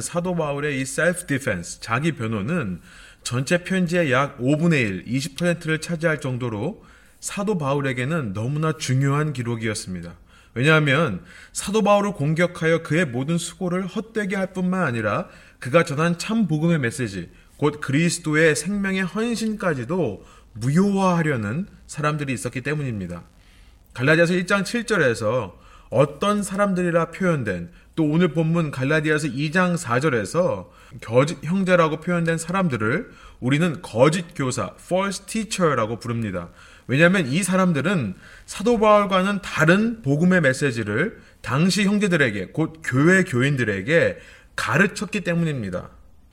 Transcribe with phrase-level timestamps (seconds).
[0.00, 2.80] 사도 바울의 이 self-defense, 자기 변호는
[3.22, 6.84] 전체 편지의 약 5분의 1, 20%를 차지할 정도로
[7.20, 10.14] 사도 바울에게는 너무나 중요한 기록이었습니다.
[10.54, 15.28] 왜냐하면 사도 바울을 공격하여 그의 모든 수고를 헛되게 할 뿐만 아니라
[15.58, 23.24] 그가 전한 참 복음의 메시지, 곧 그리스도의 생명의 헌신까지도 무효화하려는 사람들이 있었기 때문입니다.
[23.94, 25.63] 갈라디아서 1장 7절에서
[25.94, 30.66] 어떤 사람들이라 표현된 또 오늘 본문 갈라디아서 2장 4절에서
[31.00, 36.48] 거짓 형제라고 표현된 사람들을 우리는 거짓 교사, false teacher라고 부릅니다.
[36.88, 44.18] 왜냐하면 이 사람들은 사도 바울과는 다른 복음의 메시지를 당시 형제들에게 곧 교회 교인들에게
[44.56, 45.90] 가르쳤기 때문입니다.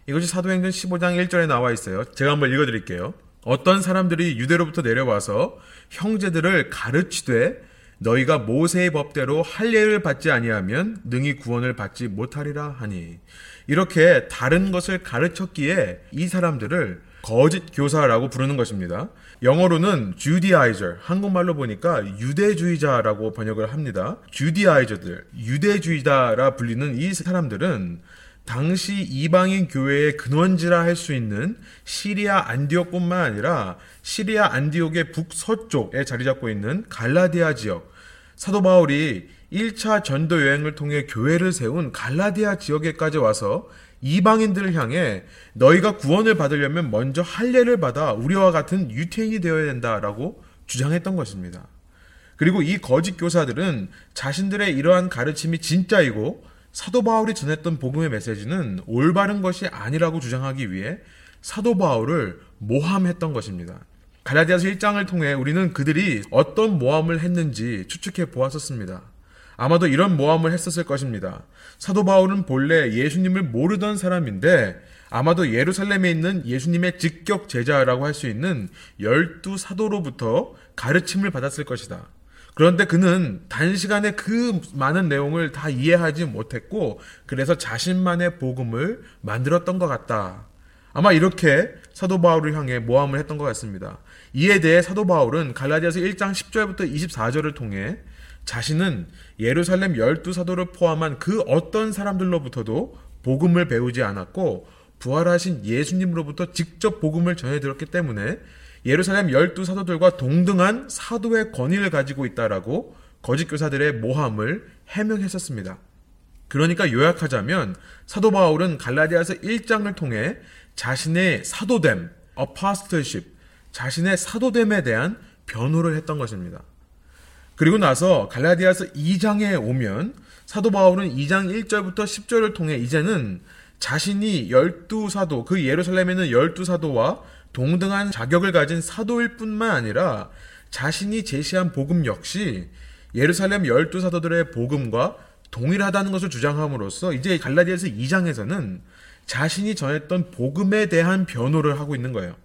[0.08, 2.04] 이것이 사도행전 15장 1절에 나와 있어요.
[2.06, 3.14] 제가 한번 읽어 드릴게요.
[3.44, 5.60] 어떤 사람들이 유대로부터 내려와서
[5.92, 7.70] 형제들을 가르치되
[8.02, 13.20] 너희가 모세의 법대로 할례를 받지 아니하면 능히 구원을 받지 못하리라 하니
[13.68, 19.10] 이렇게 다른 것을 가르쳤기에 이 사람들을 거짓 교사라고 부르는 것입니다.
[19.44, 24.18] 영어로는 Judaizer, 한국말로 보니까 유대주의자라고 번역을 합니다.
[24.32, 28.02] Judaizer들, 유대주의자라 불리는 이 사람들은
[28.44, 36.50] 당시 이방인 교회의 근원지라 할 수 있는 시리아 안디옥뿐만 아니라 시리아 안디옥의 북서쪽에 자리 잡고
[36.50, 37.91] 있는 갈라디아 지역,
[38.42, 43.70] 사도 바울이 1차 전도 여행을 통해 교회를 세운 갈라디아 지역에까지 와서
[44.02, 51.68] 이방인들을 향해 너희가 구원을 받으려면 먼저 할례를 받아 우리와 같은 유태인이 되어야 된다라고 주장했던 것입니다.
[52.36, 59.68] 그리고 이 거짓 교사들은 자신들의 이러한 가르침이 진짜이고 사도 바울이 전했던 복음의 메시지는 올바른 것이
[59.68, 60.98] 아니라고 주장하기 위해
[61.44, 63.86] 사도 바울을 모함했던 것입니다.
[64.24, 69.02] 갈라디아서 1장을 통해 우리는 그들이 어떤 모함을 했는지 추측해 보았었습니다.
[69.58, 71.44] 아마도 이런 모함을 했었을 것입니다.
[71.78, 78.70] 사도 바울은 본래 예수님을 모르던 사람인데 아마도 예루살렘에 있는 예수님의 직격 제자라고 할 수 있는
[79.00, 82.08] 열두 사도로부터 가르침을 받았을 것이다.
[82.54, 90.48] 그런데 그는 단시간에 그 많은 내용을 다 이해하지 못했고 그래서 자신만의 복음을 만들었던 것 같다.
[90.94, 94.00] 아마 이렇게 사도 바울을 향해 모함을 했던 것 같습니다.
[94.34, 97.98] 이에 대해 사도 바울은 갈라디아서 1장 10절부터 24절을 통해
[98.46, 99.08] 자신은
[99.40, 104.68] 예루살렘 열두 사도를 포함한 그 어떤 사람들로부터도 복음을 배우지 않았고
[105.00, 108.40] 부활하신 예수님으로부터 직접 복음을 전해 들었기 때문에
[108.86, 115.78] 예루살렘 열두 사도들과 동등한 사도의 권위를 가지고 있다라고 거짓 교사들의 모함을 해명했었습니다.
[116.48, 117.76] 그러니까 요약하자면
[118.06, 120.38] 사도 바울은 갈라디아서 1장을 통해
[120.76, 122.10] 자신의 사도됨,
[122.40, 123.30] apostleship,
[123.72, 126.62] 자신의 사도됨에 대한 변호를 했던 것입니다.
[127.56, 130.16] 그리고 나서 갈라디아서 2장에 오면
[130.46, 133.42] 사도 바울은 2장 1절부터 10절을 통해 이제는
[133.80, 137.22] 자신이 열두 사도, 그 예루살렘에는 열두 사도와
[137.54, 140.30] 동등한 자격을 가진 사도일 뿐만 아니라
[140.70, 142.70] 자신이 제시한 복음 역시
[143.14, 145.18] 예루살렘 열두 사도들의 복음과
[145.52, 148.80] 동일하다는 것을 주장함으로써 이제 갈라디아서 2장에서는
[149.32, 152.36] 자신이 전했던 복음에 대한 변호를 하고 있는 거예요.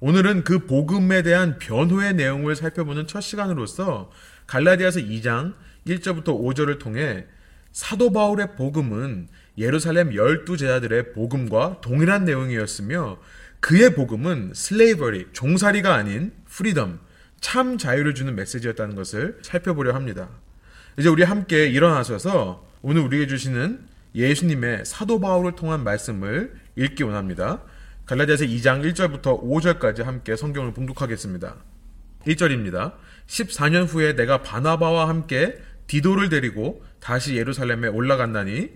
[0.00, 4.10] 오늘은 그 복음에 대한 변호의 내용을 살펴보는 첫 시간으로서
[4.48, 5.54] 갈라디아서 2장
[5.86, 7.26] 1절부터 5절을 통해
[7.70, 13.18] 사도 바울의 복음은 예루살렘 열두 제자들의 복음과 동일한 내용이었으며
[13.60, 16.98] 그의 복음은 slavery, 종살이가 아닌 freedom,
[17.40, 20.28] 참 자유를 주는 메시지였다는 것을 살펴보려 합니다.
[20.98, 27.62] 이제 우리 함께 일어나셔서 오늘 우리에게 주시는 예수님의 사도 바울을 통한 말씀을 읽기 원합니다.
[28.06, 31.56] 갈라디아서 2장 1절부터 5절까지 함께 성경을 봉독하겠습니다.
[32.26, 32.94] 1절입니다.
[33.26, 38.70] 14년 후에 내가 바나바와 함께 디도를 데리고 다시 예루살렘에 올라갔나니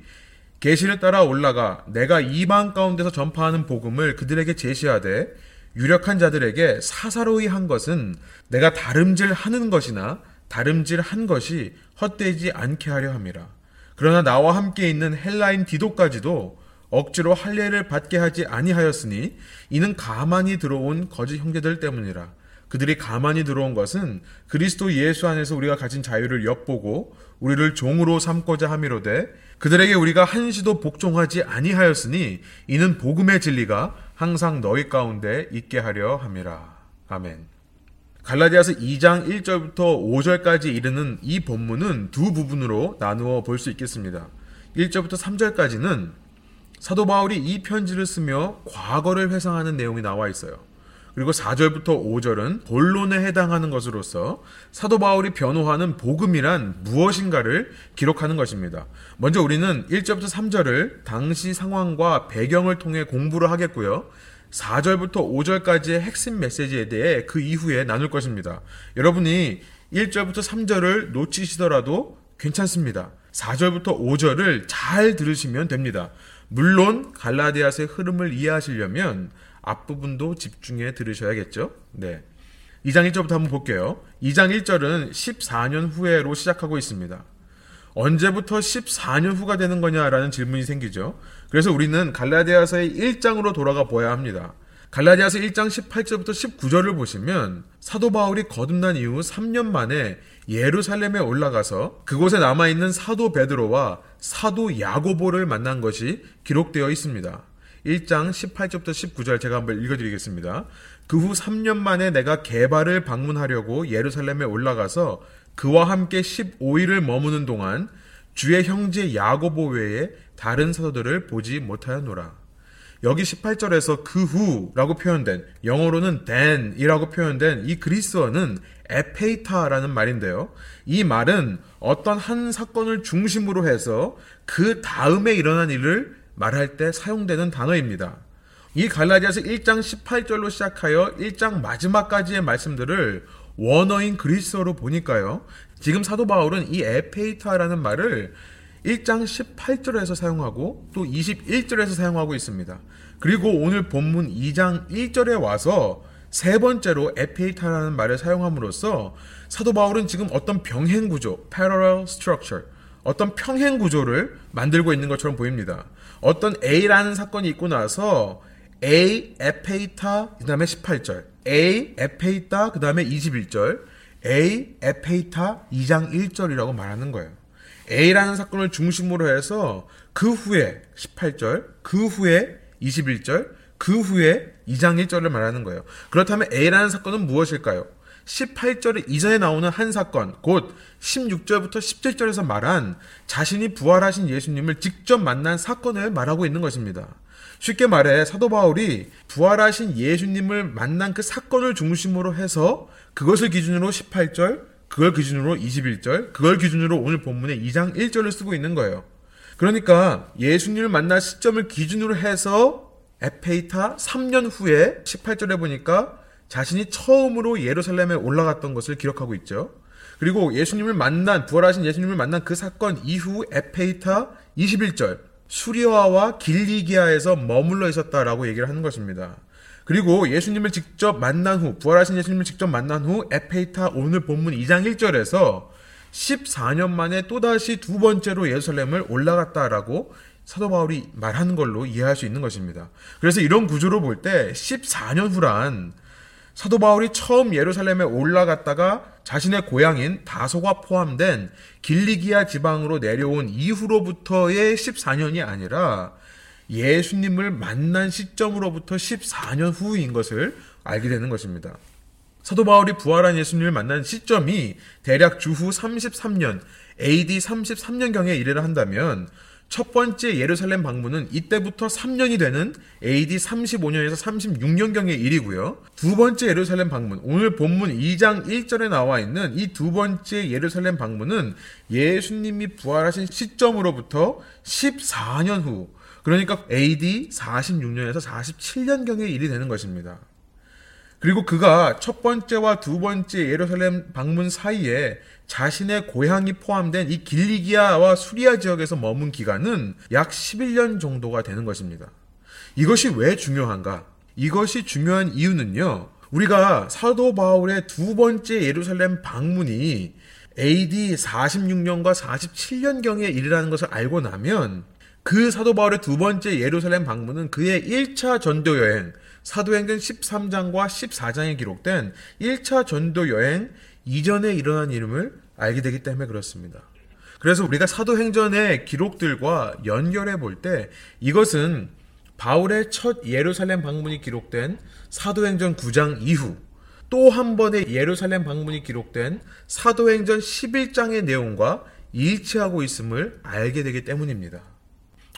[0.61, 5.29] 계시를 따라 올라가 내가 이방 가운데서 전파하는 복음을 그들에게 제시하되
[5.75, 8.15] 유력한 자들에게 사사로이 한 것은
[8.49, 13.60] 내가 다름질 하는 것이나 다름질 한 것이 헛되지 않게 하려 함이라.
[14.01, 19.37] 그러나 나와 함께 있는 헬라인 디도까지도 억지로 할례를 받게 하지 아니하였으니
[19.69, 22.33] 이는 가만히 들어온 거짓 형제들 때문이라.
[22.71, 29.35] 그들이 가만히 들어온 것은 그리스도 예수 안에서 우리가 가진 자유를 엿보고 우리를 종으로 삼고자 함이로되
[29.59, 36.75] 그들에게 우리가 한시도 복종하지 아니하였으니 이는 복음의 진리가 항상 너희 가운데 있게 하려 함이라.
[37.09, 37.60] 아멘.
[38.25, 44.29] 갈라디아서 2장 1절부터 5절까지 이르는 이 본문은 두 부분으로 나누어 볼 수 있겠습니다.
[44.77, 46.13] 1절부터 3절까지는
[46.79, 50.59] 사도 바울이 이 편지를 쓰며 과거를 회상하는 내용이 나와 있어요.
[51.15, 58.87] 그리고 4절부터 5절은 본론에 해당하는 것으로서 사도 바울이 변호하는 복음이란 무엇인가를 기록하는 것입니다.
[59.17, 64.07] 먼저 우리는 1절부터 3절을 당시 상황과 배경을 통해 공부를 하겠고요.
[64.51, 68.61] 4절부터 5절까지의 핵심 메시지에 대해 그 이후에 나눌 것입니다.
[68.97, 69.61] 여러분이
[69.93, 73.13] 1절부터 3절을 놓치시더라도 괜찮습니다.
[73.33, 76.11] 4절부터 5절을 잘 들으시면 됩니다.
[76.49, 79.31] 물론 갈라디아서의 흐름을 이해하시려면
[79.63, 81.73] 앞부분도 집중해 들으셔야겠죠?
[81.93, 82.25] 네.
[82.85, 84.03] 2장 1절부터 한번 볼게요.
[84.23, 87.25] 2장 1절은 14년 후에로 시작하고 있습니다.
[87.95, 91.19] 언제부터 14년 후가 되는 거냐라는 질문이 생기죠.
[91.51, 94.55] 그래서 우리는 갈라디아서의 1장으로 돌아가 보아야 합니다.
[94.91, 100.19] 갈라디아서 1장 18절부터 19절을 보시면 사도 바울이 거듭난 이후 3년 만에
[100.49, 107.43] 예루살렘에 올라가서 그곳에 남아 있는 사도 베드로와 사도 야고보를 만난 것이 기록되어 있습니다.
[107.87, 110.67] 1장 18절부터 19절 제가 한번 읽어 드리겠습니다.
[111.07, 115.21] 그 후 3년 만에 내가 개발을 방문하려고 예루살렘에 올라가서
[115.57, 117.89] 그와 함께 15일을 머무는 동안
[118.35, 122.41] 주의 형제 야고보 외에 다른 사도들을 보지 못하였노라.
[123.03, 128.59] 여기 18절에서 그 후라고 표현된 영어로는 then이라고 표현된 이 그리스어는
[128.91, 130.53] 에페이타라는 말인데요.
[130.85, 138.19] 이 말은 어떤 한 사건을 중심으로 해서 그 다음에 일어난 일을 말할 때 사용되는 단어입니다.
[138.75, 143.25] 이 갈라디아서 1장 18절로 시작하여 1장 마지막까지의 말씀들을
[143.57, 145.45] 원어인 그리스어로 보니까요.
[145.81, 148.35] 지금 사도 바울은 이 에페이타라는 말을
[148.85, 152.79] 1장 18절에서 사용하고 또 21절에서 사용하고 있습니다.
[153.19, 159.15] 그리고 오늘 본문 2장 1절에 와서 세 번째로 에페이타라는 말을 사용함으로써
[159.49, 162.65] 사도 바울은 지금 어떤 병행 구조, parallel structure,
[163.03, 165.87] 어떤 평행 구조를 만들고 있는 것처럼 보입니다.
[166.21, 168.43] 어떤 A라는 사건이 있고 나서
[168.85, 173.81] A 에페이타 그다음에 18절, A 에페이타 그다음에 21절,
[174.27, 177.31] A 에페이타 2장 1절이라고 말하는 거예요.
[177.91, 185.65] A라는 사건을 중심으로 해서 그 후에 18절, 그 후에 21절, 그 후에 2장 1절을 말하는
[185.65, 185.85] 거예요.
[186.11, 187.87] 그렇다면 A라는 사건은 무엇일까요?
[188.27, 192.97] 18절 이전에 나오는 한 사건, 곧 16절부터 17절에서 말한
[193.27, 197.09] 자신이 부활하신 예수님을 직접 만난 사건을 말하고 있는 것입니다.
[197.61, 205.13] 쉽게 말해 사도 바울이 부활하신 예수님을 만난 그 사건을 중심으로 해서 그것을 기준으로 18절, 그걸
[205.13, 209.05] 기준으로 21절, 그걸 기준으로 오늘 본문의 2장 1절을 쓰고 있는 거예요.
[209.59, 216.19] 그러니까 예수님을 만날 시점을 기준으로 해서 에페이타 3년 후에 18절에 보니까
[216.49, 219.75] 자신이 처음으로 예루살렘에 올라갔던 것을 기록하고 있죠.
[220.19, 228.47] 그리고 예수님을 만난 부활하신 예수님을 만난 그 사건 이후 에페이타 21절 수리아와 길리기아에서 머물러 있었다라고
[228.47, 229.37] 얘기를 하는 것입니다.
[229.85, 235.69] 그리고 예수님을 직접 만난 후 부활하신 예수님을 직접 만난 후 에페이타 오늘 본문 2장 1절에서
[236.13, 240.15] 14년 만에 또다시 두 번째로 예루살렘을 올라갔다라고
[240.45, 242.89] 사도 바울이 말하는 걸로 이해할 수 있는 것입니다.
[243.21, 245.93] 그래서 이런 구조로 볼 때 14년 후란
[246.55, 251.51] 사도 바울이 처음 예루살렘에 올라갔다가 자신의 고향인 다소가 포함된
[251.83, 256.13] 길리기아 지방으로 내려온 이후로부터의 14년이 아니라
[256.69, 261.77] 예수님을 만난 시점으로부터 14년 후인 것을 알게 되는 것입니다.
[262.43, 266.61] 사도 바울이 부활한 예수님을 만난 시점이 대략 주후 33년
[267.01, 269.29] AD 33년경에 이르려 한다면
[269.71, 272.75] 첫 번째 예루살렘 방문은 이때부터 3년이 되는
[273.05, 275.79] AD 35년에서 36년경의 일이고요.
[275.95, 281.55] 두 번째 예루살렘 방문, 오늘 본문 2장 1절에 나와 있는 이 두 번째 예루살렘 방문은
[281.89, 285.89] 예수님이 부활하신 시점으로부터 14년 후,
[286.25, 290.19] 그러니까 AD 46년에서 47년경의 일이 되는 것입니다.
[291.21, 298.59] 그리고 그가 첫 번째와 두 번째 예루살렘 방문 사이에 자신의 고향이 포함된 이 길리기아와 수리아
[298.59, 302.07] 지역에서 머문 기간은 약 11년 정도가 되는 것입니다.
[302.75, 304.07] 이것이 왜 중요한가?
[304.35, 306.09] 이것이 중요한 이유는요.
[306.31, 310.15] 우리가 사도 바울의 두 번째 예루살렘 방문이
[310.59, 314.85] AD 46년과 47년경의 일이라는 것을 알고 나면
[315.23, 319.13] 그 사도 바울의 두 번째 예루살렘 방문은 그의 1차 전도 여행,
[319.43, 323.71] 사도행전 13장과 14장에 기록된 1차 전도 여행
[324.05, 326.81] 이전에 일어난 이름을 알게 되기 때문에 그렇습니다.
[327.39, 331.89] 그래서 우리가 사도행전의 기록들과 연결해 볼 때 이것은
[332.37, 334.79] 바울의 첫 예루살렘 방문이 기록된
[335.11, 336.57] 사도행전 9장 이후
[337.11, 344.63] 또 한 번의 예루살렘 방문이 기록된 사도행전 11장의 내용과 일치하고 있음을 알게 되기 때문입니다.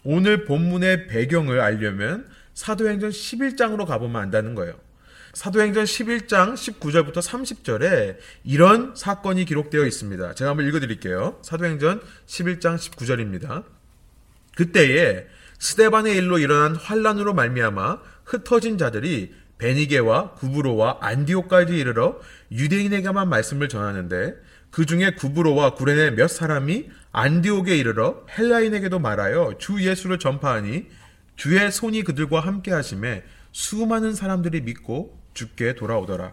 [0.05, 4.75] 오늘 본문의 배경을 알려면 사도행전 11장으로 가보면 안다는 거예요.
[5.35, 10.35] 사도행전 11장 19절부터 30절에 이런 사건이 기록되어 있습니다.
[10.35, 11.39] 제가 한번 읽어드릴게요.
[11.43, 13.65] 사도행전 11장 19절입니다.
[14.57, 15.27] 그때에
[15.59, 22.19] 스데반의 일로 일어난 환란으로 말미암아 흩어진 자들이 베니게와 구브로와 안디오까지 이르러
[22.51, 24.35] 유대인에게만 말씀을 전하는데
[24.71, 30.87] 그 중에 구브로와 구레네 몇 사람이 안디옥에 이르러 헬라인에게도 말하여 주 예수를 전파하니
[31.37, 36.33] 주의 손이 그들과 함께 하심에 수많은 사람들이 믿고 죽게 돌아오더라.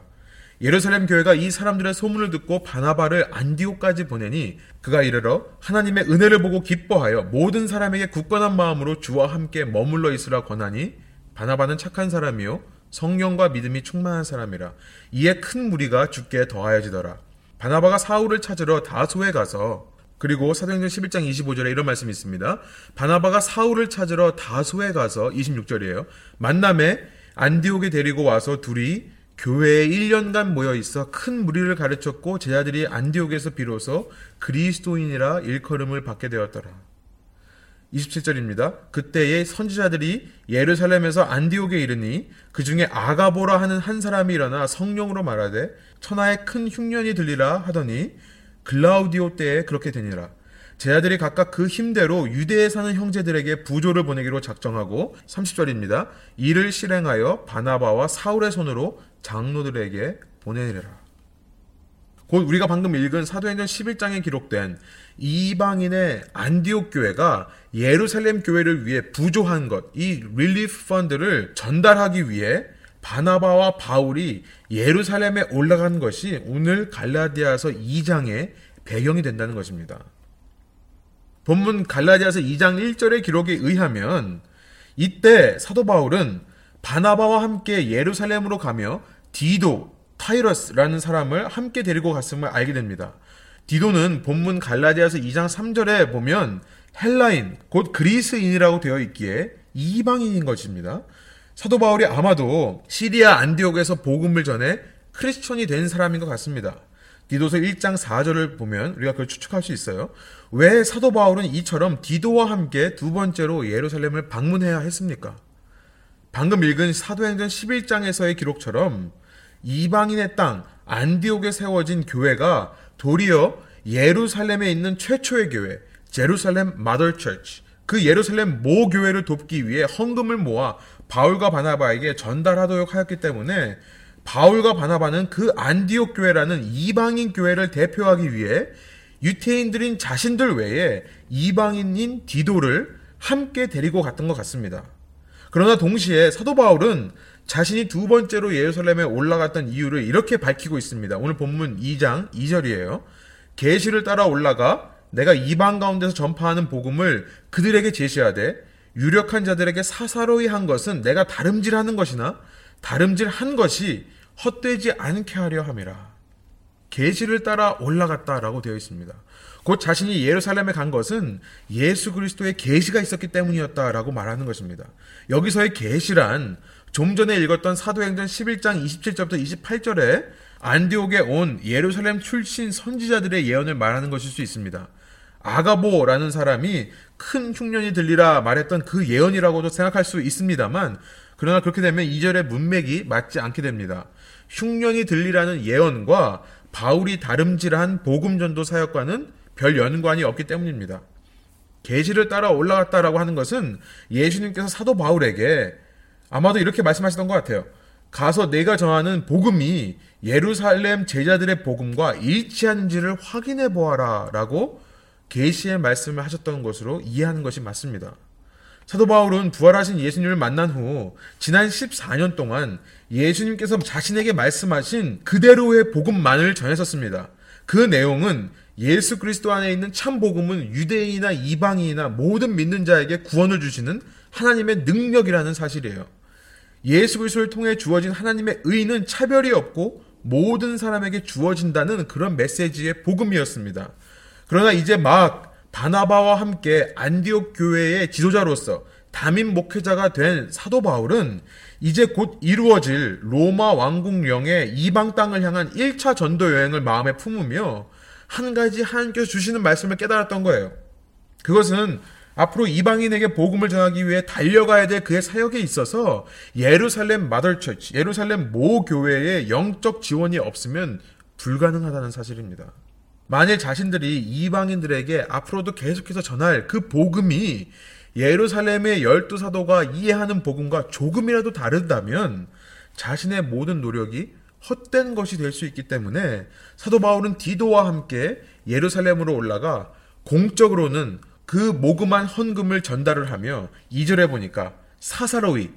[0.61, 7.23] 예루살렘 교회가 이 사람들의 소문을 듣고 바나바를 안디옥까지 보내니 그가 이르러 하나님의 은혜를 보고 기뻐하여
[7.23, 10.95] 모든 사람에게 굳건한 마음으로 주와 함께 머물러 있으라 권하니
[11.33, 14.73] 바나바는 착한 사람이요 성령과 믿음이 충만한 사람이라
[15.11, 17.19] 이에 큰 무리가 죽게 더하여지더라.
[17.57, 19.88] 바나바가 사울을 찾으러 다소에 가서
[20.19, 22.59] 그리고 사도행전 11장 25절에 이런 말씀이 있습니다.
[22.93, 26.05] 바나바가 사울을 찾으러 다소에 가서 26절이에요.
[26.37, 26.99] 만남에
[27.35, 29.05] 안디옥에 데리고 와서 둘이
[29.37, 36.69] 교회에 1년간 모여 있어 큰 무리를 가르쳤고 제자들이 안디옥에서 비로소 그리스도인이라 일컬음을 받게 되었더라.
[37.93, 38.91] 27절입니다.
[38.91, 45.71] 그때의 선지자들이 예루살렘에서 안디옥에 이르니 그 중에 아가보라 하는 한 사람이 일어나 성령으로 말하되
[46.01, 48.15] 천하에 큰 흉년이 들리라 하더니
[48.63, 50.29] 글라우디오 때에 그렇게 되니라.
[50.77, 56.07] 제자들이 각각 그 힘대로 유대에 사는 형제들에게 부조를 보내기로 작정하고 30절입니다.
[56.37, 60.99] 이를 실행하여 바나바와 사울의 손으로 장로들에게 보내리라.
[62.27, 64.77] 곧 우리가 방금 읽은 사도행전 11장에 기록된
[65.17, 72.65] 이방인의 안디옥 교회가 예루살렘 교회를 위해 부조한 것, 이 relief fund를 전달하기 위해
[73.01, 78.51] 바나바와 바울이 예루살렘에 올라간 것이 오늘 갈라디아서 2장의
[78.85, 79.99] 배경이 된다는 것입니다.
[81.45, 84.41] 본문 갈라디아서 2장 1절의 기록에 의하면
[84.95, 86.41] 이때 사도 바울은
[86.81, 89.01] 바나바와 함께 예루살렘으로 가며
[89.31, 93.13] 디도, 타이러스라는 사람을 함께 데리고 갔음을 알게 됩니다.
[93.67, 96.61] 디도는 본문 갈라디아서 2장 3절에 보면
[97.01, 101.03] 헬라인, 곧 그리스인이라고 되어 있기에 이방인인 것입니다.
[101.59, 104.79] 사도 바울이 아마도 시리아 안디옥에서 복음을 전해
[105.11, 106.79] 크리스천이 된 사람인 것 같습니다.
[107.27, 110.09] 디도서 1장 4절을 보면 우리가 그걸 추측할 수 있어요.
[110.51, 115.35] 왜 사도 바울은 이처럼 디도와 함께 두 번째로 예루살렘을 방문해야 했습니까?
[116.31, 119.11] 방금 읽은 사도행전 11장에서의 기록처럼
[119.61, 128.61] 이방인의 땅 안디옥에 세워진 교회가 도리어 예루살렘에 있는 최초의 교회, 제루살렘 마더 처치, 그 예루살렘
[128.61, 130.77] 모 교회를 돕기 위해 헌금을 모아
[131.07, 133.79] 바울과 바나바에게 전달하도록 하였기 때문에
[134.23, 138.67] 바울과 바나바는 그 안디옥 교회라는 이방인 교회를 대표하기 위해
[139.23, 144.83] 유태인들인 자신들 외에 이방인인 디도를 함께 데리고 갔던 것 같습니다.
[145.49, 147.09] 그러나 동시에 사도 바울은
[147.47, 151.17] 자신이 두 번째로 예루살렘에 올라갔던 이유를 이렇게 밝히고 있습니다.
[151.17, 153.01] 오늘 본문 2장 2절이에요.
[153.55, 158.55] 계시를 따라 올라가 내가 이방 가운데서 전파하는 복음을 그들에게 제시하되
[158.95, 162.39] 유력한 자들에게 사사로이 한 것은 내가 다름질하는 것이나
[162.81, 164.05] 다름질한 것이
[164.43, 166.09] 헛되지 않게 하려 함이라.
[166.89, 169.13] 계시를 따라 올라갔다라고 되어 있습니다.
[169.63, 171.39] 곧 자신이 예루살렘에 간 것은
[171.69, 174.85] 예수 그리스도의 계시가 있었기 때문이었다라고 말하는 것입니다.
[175.29, 176.57] 여기서의 계시란
[176.91, 180.25] 좀 전에 읽었던 사도행전 11장 27절부터 28절에
[180.59, 184.87] 안디옥에 온 예루살렘 출신 선지자들의 예언을 말하는 것일 수 있습니다.
[185.41, 190.99] 아가보라는 사람이 큰 흉년이 들리라 말했던 그 예언이라고도 생각할 수 있습니다만
[191.37, 194.05] 그러나 그렇게 되면 2절의 문맥이 맞지 않게 됩니다.
[194.49, 201.01] 흉년이 들리라는 예언과 바울이 다름질한 복음 전도 사역과는 별 연관이 없기 때문입니다.
[201.83, 203.79] 계시를 따라 올라갔다라고 하는 것은
[204.11, 205.73] 예수님께서 사도 바울에게
[206.29, 207.65] 아마도 이렇게 말씀하시던 것 같아요.
[208.11, 214.81] 가서 내가 전하는 복음이 예루살렘 제자들의 복음과 일치하는지를 확인해 보아라 라고
[215.29, 218.15] 계시의 말씀을 하셨던 것으로 이해하는 것이 맞습니다.
[218.85, 222.79] 사도 바울은 부활하신 예수님을 만난 후 지난 14년 동안
[223.11, 227.29] 예수님께서 자신에게 말씀하신 그대로의 복음만을 전했었습니다.
[227.67, 234.01] 그 내용은 예수 그리스도 안에 있는 참 복음은 유대인이나 이방인이나 모든 믿는 자에게 구원을 주시는
[234.31, 236.07] 하나님의 능력이라는 사실이에요.
[236.85, 243.91] 예수 그리스도를 통해 주어진 하나님의 의는 차별이 없고 모든 사람에게 주어진다는 그런 메시지의 복음이었습니다.
[244.49, 251.41] 그러나 이제 막 바나바와 함께 안디옥 교회의 지도자로서 담임 목회자가 된 사도 바울은
[251.79, 257.87] 이제 곧 이루어질 로마 왕국령의 이방 땅을 향한 1차 전도 여행을 마음에 품으며
[258.25, 260.71] 한 가지 하나님께서 주시는 말씀을 깨달았던 거예요.
[261.43, 261.99] 그것은
[262.33, 266.25] 앞으로 이방인에게 복음을 전하기 위해 달려가야 될 그의 사역에 있어서
[266.55, 271.01] 예루살렘 마더처치, 예루살렘 모 교회의 영적 지원이 없으면
[271.37, 272.71] 불가능하다는 사실입니다.
[273.31, 277.69] 만일 자신들이 이방인들에게 앞으로도 계속해서 전할 그 복음이
[278.15, 282.47] 예루살렘의 열두 사도가 이해하는 복음과 조금이라도 다르다면
[282.95, 284.33] 자신의 모든 노력이
[284.67, 289.91] 헛된 것이 될 수 있기 때문에 사도 바울은 디도와 함께 예루살렘으로 올라가
[290.23, 295.69] 공적으로는 그 모금한 헌금을 전달을 하며 2절에 보니까 사사로이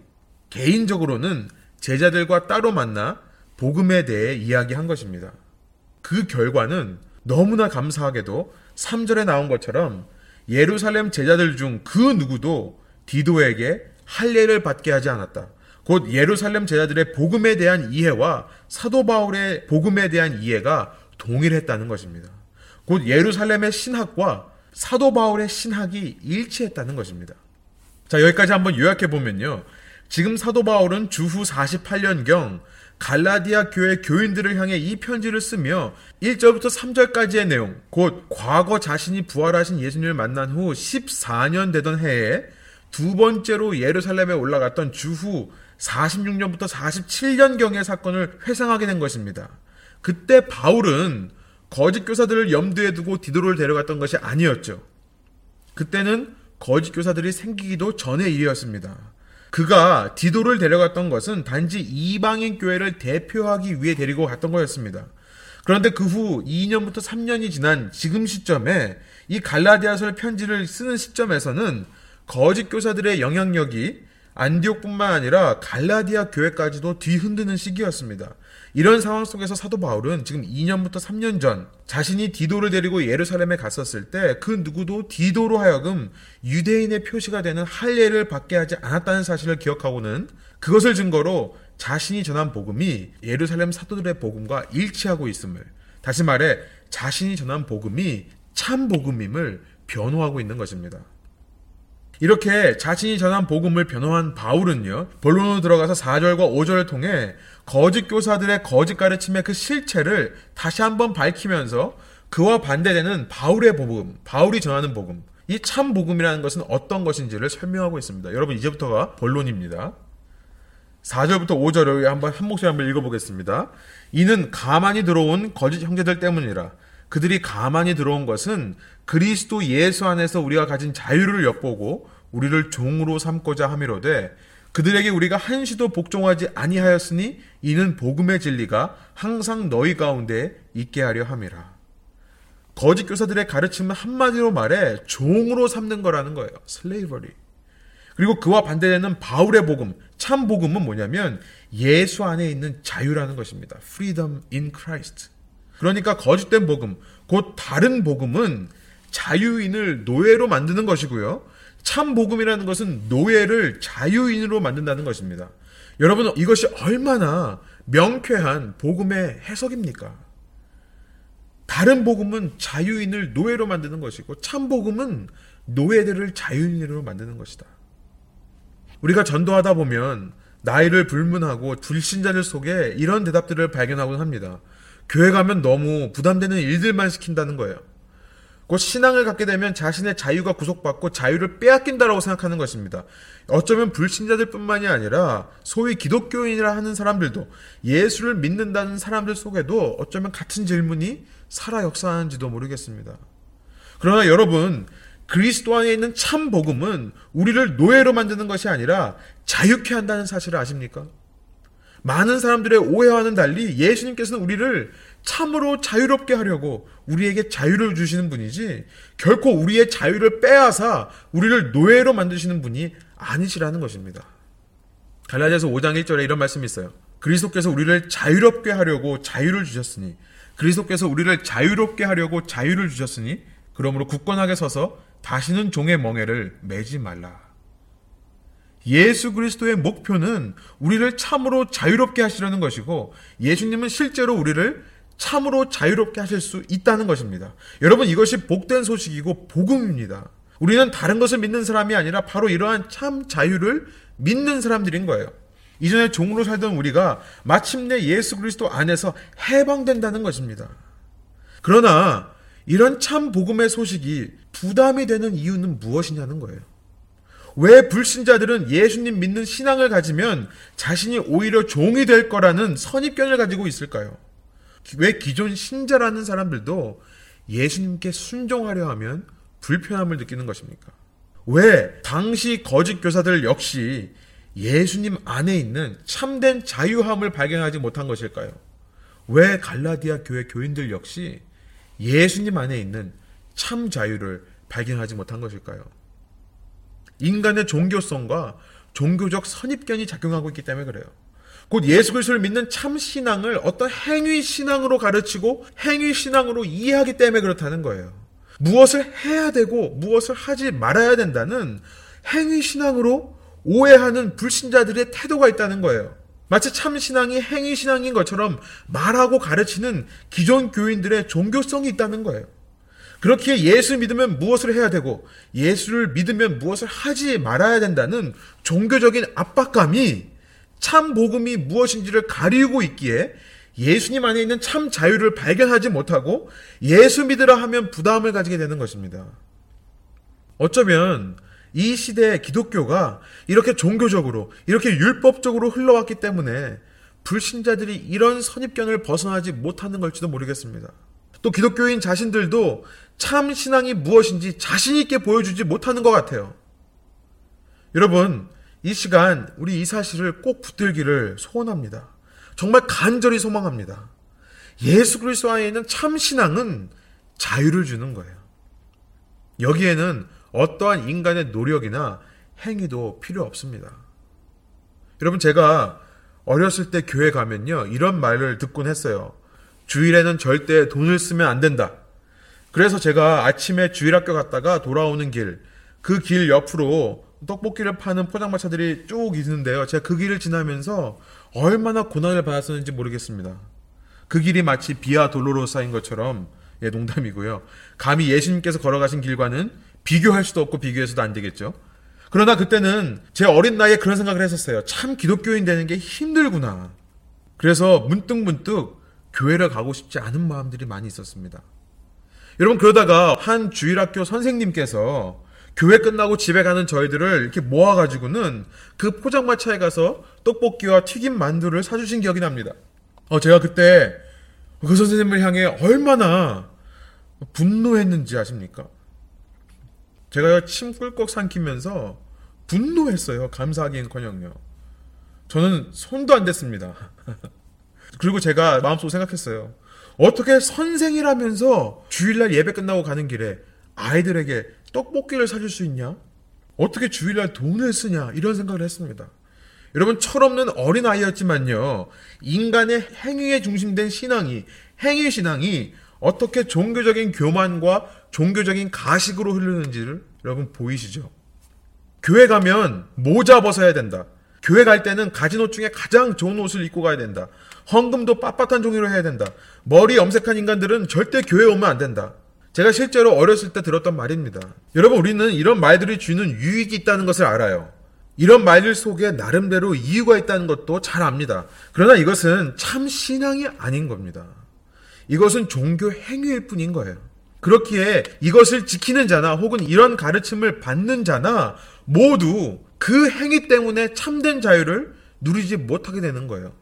[0.48, 3.20] 개인적으로는 제자들과 따로 만나
[3.58, 5.32] 복음에 대해 이야기한 것입니다.
[6.00, 10.06] 그 결과는 너무나 감사하게도 3절에 나온 것처럼
[10.48, 15.48] 예루살렘 제자들 중 그 누구도 디도에게 할례를 받게 하지 않았다.
[15.84, 22.28] 곧 예루살렘 제자들의 복음에 대한 이해와 사도 바울의 복음에 대한 이해가 동일했다는 것입니다.
[22.84, 27.34] 곧 예루살렘의 신학과 사도 바울의 신학이 일치했다는 것입니다.
[28.08, 29.64] 자, 여기까지 한번 요약해 보면요.
[30.08, 32.60] 지금 사도 바울은 주후 48년경
[33.02, 35.92] 갈라디아 교회 교인들을 향해 이 편지를 쓰며
[36.22, 42.44] 1절부터 3절까지의 내용, 곧 과거 자신이 부활하신 예수님을 만난 후 14년 되던 해에
[42.92, 49.48] 두 번째로 예루살렘에 올라갔던 주후 46년부터 47년경의 사건을 회상하게 된 것입니다.
[50.00, 51.32] 그때 바울은
[51.70, 54.80] 거짓 교사들을 염두에 두고 디도를 데려갔던 것이 아니었죠.
[55.74, 59.11] 그때는 거짓 교사들이 생기기도 전의 일이었습니다.
[59.52, 65.06] 그가 디도를 데려갔던 것은 단지 이방인 교회를 대표하기 위해 데리고 갔던 거였습니다.
[65.64, 71.84] 그런데 그 후 2년부터 3년이 지난 지금 시점에 이 갈라디아설 편지를 쓰는 시점에서는
[72.26, 74.00] 거짓 교사들의 영향력이
[74.34, 78.34] 안디옥뿐만 아니라 갈라디아 교회까지도 뒤흔드는 시기였습니다.
[78.74, 84.34] 이런 상황 속에서 사도 바울은 지금 2년부터 3년 전 자신이 디도를 데리고 예루살렘에 갔었을 때
[84.40, 86.10] 그 누구도 디도로 하여금
[86.44, 93.72] 유대인의 표시가 되는 할례를 받게 하지 않았다는 사실을 기억하고는 그것을 증거로 자신이 전한 복음이 예루살렘
[93.72, 95.64] 사도들의 복음과 일치하고 있음을
[96.00, 96.58] 다시 말해
[96.90, 100.98] 자신이 전한 복음이 참 복음임을 변호하고 있는 것입니다.
[102.22, 107.34] 이렇게 자신이 전한 복음을 변호한 바울은요, 본론으로 들어가서 4절과 5절을 통해
[107.66, 111.98] 거짓 교사들의 거짓 가르침의 그 실체를 다시 한번 밝히면서
[112.30, 118.32] 그와 반대되는 바울의 복음, 바울이 전하는 복음, 이 참 복음이라는 것은 어떤 것인지를 설명하고 있습니다.
[118.34, 119.94] 여러분, 이제부터가 본론입니다.
[121.02, 123.72] 4절부터 5절을 한번 한 목소리 한번 읽어보겠습니다.
[124.12, 126.70] 이는 가만히 들어온 거짓 형제들 때문이라.
[127.08, 134.34] 그들이 가만히 들어온 것은 그리스도 예수 안에서 우리가 가진 자유를 엿보고 우리를 종으로 삼고자 함이로되
[134.72, 141.72] 그들에게 우리가 한시도 복종하지 아니하였으니 이는 복음의 진리가 항상 너희 가운데 있게 하려 함이라.
[142.74, 146.50] 거짓 교사들의 가르침은 한마디로 말해 종으로 삼는 거라는 거예요.
[146.66, 147.28] 슬레이버리.
[148.16, 151.40] 그리고 그와 반대되는 바울의 복음, 참 복음은 뭐냐면
[151.74, 153.76] 예수 안에 있는 자유라는 것입니다.
[153.82, 155.28] Freedom in Christ.
[155.78, 158.68] 그러니까 거짓된 복음, 곧 다른 복음은
[159.10, 161.44] 자유인을 노예로 만드는 것이고요.
[161.82, 165.50] 참 복음이라는 것은 노예를 자유인으로 만든다는 것입니다.
[166.00, 170.14] 여러분, 이것이 얼마나 명쾌한 복음의 해석입니까?
[171.66, 175.28] 다른 복음은 자유인을 노예로 만드는 것이고, 참 복음은
[175.66, 177.66] 노예들을 자유인으로 만드는 것이다.
[179.00, 184.60] 우리가 전도하다 보면 나이를 불문하고 불신자들 속에 이런 대답들을 발견하곤 합니다.
[185.08, 187.78] 교회 가면 너무 부담되는 일들만 시킨다는 거예요.
[188.72, 193.04] 곧 신앙을 갖게 되면 자신의 자유가 구속받고 자유를 빼앗긴다라고 생각하는 것입니다.
[193.48, 197.48] 어쩌면 불신자들뿐만이 아니라 소위 기독교인이라 하는 사람들도
[197.84, 203.18] 예수를 믿는다는 사람들 속에도 어쩌면 같은 질문이 살아 역사하는지도 모르겠습니다.
[204.00, 204.86] 그러나 여러분
[205.26, 211.06] 그리스도 안에 있는 참 복음은 우리를 노예로 만드는 것이 아니라 자유케 한다는 사실을 아십니까?
[212.02, 218.84] 많은 사람들의 오해와는 달리 예수님께서는 우리를 참으로 자유롭게 하려고 우리에게 자유를 주시는 분이지
[219.16, 224.26] 결코 우리의 자유를 빼앗아 우리를 노예로 만드시는 분이 아니시라는 것입니다.
[225.28, 226.92] 갈라디아서 5장 1절에 이런 말씀이 있어요.
[227.20, 230.16] 그리스도께서 우리를 자유롭게 하려고 자유를 주셨으니
[230.56, 233.42] 그리스도께서 우리를 자유롭게 하려고 자유를 주셨으니
[233.74, 237.40] 그러므로 굳건하게 서서 다시는 종의 멍에를 매지 말라.
[238.86, 244.84] 예수 그리스도의 목표는 우리를 참으로 자유롭게 하시려는 것이고 예수님은 실제로 우리를
[245.22, 247.54] 참으로 자유롭게 하실 수 있다는 것입니다.
[247.80, 250.28] 여러분 이것이 복된 소식이고 복음입니다.
[250.58, 255.32] 우리는 다른 것을 믿는 사람이 아니라 바로 이러한 참 자유를 믿는 사람들인 거예요.
[255.78, 259.14] 이전에 종으로 살던 우리가 마침내 예수 그리스도 안에서
[259.48, 260.68] 해방된다는 것입니다.
[261.62, 262.32] 그러나
[262.66, 266.58] 이런 참 복음의 소식이 부담이 되는 이유는 무엇이냐는 거예요.
[267.54, 274.16] 왜 불신자들은 예수님 믿는 신앙을 가지면 자신이 오히려 종이 될 거라는 선입견을 가지고 있을까요?
[274.98, 277.00] 왜 기존 신자라는 사람들도
[277.48, 279.26] 예수님께 순종하려 하면
[279.60, 280.92] 불편함을 느끼는 것입니까?
[281.46, 284.12] 왜 당시 거짓 교사들 역시
[284.56, 288.52] 예수님 안에 있는 참된 자유함을 발견하지 못한 것일까요?
[289.28, 291.40] 왜 갈라디아 교회 교인들 역시
[291.98, 293.12] 예수님 안에 있는
[293.54, 295.84] 참 자유를 발견하지 못한 것일까요?
[297.18, 298.58] 인간의 종교성과
[298.92, 301.04] 종교적 선입견이 작용하고 있기 때문에 그래요.
[301.68, 307.82] 곧 예수 그리스도를 믿는 참 신앙을 어떤 행위 신앙으로 가르치고 행위 신앙으로 이해하기 때문에 그렇다는
[307.82, 308.12] 거예요.
[308.58, 311.80] 무엇을 해야 되고 무엇을 하지 말아야 된다는
[312.32, 316.16] 행위 신앙으로 오해하는 불신자들의 태도가 있다는 거예요.
[316.48, 322.46] 마치 참 신앙이 행위 신앙인 것처럼 말하고 가르치는 기존 교인들의 종교성이 있다는 거예요.
[323.20, 330.31] 그렇기에 예수 믿으면 무엇을 해야 되고 예수를 믿으면 무엇을 하지 말아야 된다는 종교적인 압박감이
[330.82, 333.32] 참 복음이 무엇인지를 가리우고 있기에
[333.78, 336.50] 예수님 안에 있는 참 자유를 발견하지 못하고
[336.82, 339.26] 예수 믿으라 하면 부담을 가지게 되는 것입니다.
[340.58, 341.36] 어쩌면
[341.72, 346.78] 이 시대의 기독교가 이렇게 종교적으로, 이렇게 율법적으로 흘러왔기 때문에
[347.24, 350.92] 불신자들이 이런 선입견을 벗어나지 못하는 걸지도 모르겠습니다.
[351.42, 352.84] 또 기독교인 자신들도
[353.18, 356.54] 참 신앙이 무엇인지 자신있게 보여주지 못하는 것 같아요.
[357.94, 358.48] 여러분,
[358.82, 362.08] 이 시간 우리 이 사실을 꼭 붙들기를 소원합니다.
[362.56, 364.10] 정말 간절히 소망합니다.
[364.82, 366.90] 예수 그리스도 안에 있는 참 신앙은
[367.38, 368.34] 자유를 주는 거예요.
[369.60, 372.20] 여기에는 어떠한 인간의 노력이나
[372.60, 373.90] 행위도 필요 없습니다.
[375.20, 376.00] 여러분 제가
[376.44, 379.34] 어렸을 때 교회 가면요 이런 말을 듣곤 했어요.
[379.86, 381.92] 주일에는 절대 돈을 쓰면 안 된다.
[382.72, 385.60] 그래서 제가 아침에 주일학교 갔다가 돌아오는 길,
[386.00, 389.86] 그 길 옆으로 떡볶이를 파는 포장마차들이 쭉 있는데요.
[389.86, 391.18] 제가 그 길을 지나면서
[391.54, 393.56] 얼마나 고난을 받았었는지 모르겠습니다.
[394.28, 396.48] 그 길이 마치 비아 돌로로사인 것처럼
[396.82, 397.62] 예, 농담이고요.
[397.98, 399.70] 감히 예수님께서 걸어가신 길과는
[400.04, 401.74] 비교할 수도 없고 비교해서도 안 되겠죠.
[402.30, 404.84] 그러나 그때는 제 어린 나이에 그런 생각을 했었어요.
[404.84, 406.90] 참 기독교인 되는 게 힘들구나.
[407.56, 408.96] 그래서 문득문득
[409.34, 411.62] 교회를 가고 싶지 않은 마음들이 많이 있었습니다.
[412.58, 415.41] 여러분 그러다가 한 주일학교 선생님께서
[415.76, 422.40] 교회 끝나고 집에 가는 저희들을 이렇게 모아가지고는 그 포장마차에 가서 떡볶이와 튀김 만두를 사주신 기억이
[422.40, 422.72] 납니다.
[423.28, 424.14] 어, 제가 그때
[424.80, 426.70] 그 선생님을 향해 얼마나
[427.52, 428.88] 분노했는지 아십니까?
[430.30, 432.20] 제가 침 꿀꺽 삼키면서
[432.66, 433.50] 분노했어요.
[433.50, 434.54] 감사하기엔 커녕요.
[435.48, 436.94] 저는 손도 안 댔습니다.
[438.18, 439.74] 그리고 제가 마음속으로 생각했어요.
[440.18, 443.58] 어떻게 선생이라면서 주일날 예배 끝나고 가는 길에
[443.94, 446.16] 아이들에게 떡볶이를 사줄 수 있냐?
[446.76, 448.32] 어떻게 주일날 돈을 쓰냐?
[448.34, 449.28] 이런 생각을 했습니다.
[449.94, 452.08] 여러분, 철없는 어린 아이였지만요,
[452.40, 454.64] 인간의 행위에 중심된 신앙이,
[455.00, 461.30] 행위 신앙이 어떻게 종교적인 교만과 종교적인 가식으로 흐르는지를 여러분 보이시죠?
[462.22, 464.26] 교회 가면 모자 벗어야 된다.
[464.62, 467.48] 교회 갈 때는 가진 옷 중에 가장 좋은 옷을 입고 가야 된다.
[467.92, 469.44] 헌금도 빳빳한 종이로 해야 된다.
[469.82, 472.34] 머리 염색한 인간들은 절대 교회 오면 안 된다.
[472.72, 474.60] 제가 실제로 어렸을 때 들었던 말입니다.
[474.94, 477.92] 여러분, 우리는 이런 말들이 주는 유익이 있다는 것을 알아요.
[478.36, 481.66] 이런 말들 속에 나름대로 이유가 있다는 것도 잘 압니다.
[481.92, 484.46] 그러나 이것은 참 신앙이 아닌 겁니다.
[485.28, 487.16] 이것은 종교 행위일 뿐인 거예요.
[487.60, 495.14] 그렇기에 이것을 지키는 자나 혹은 이런 가르침을 받는 자나 모두 그 행위 때문에 참된 자유를
[495.40, 496.74] 누리지 못하게 되는 거예요.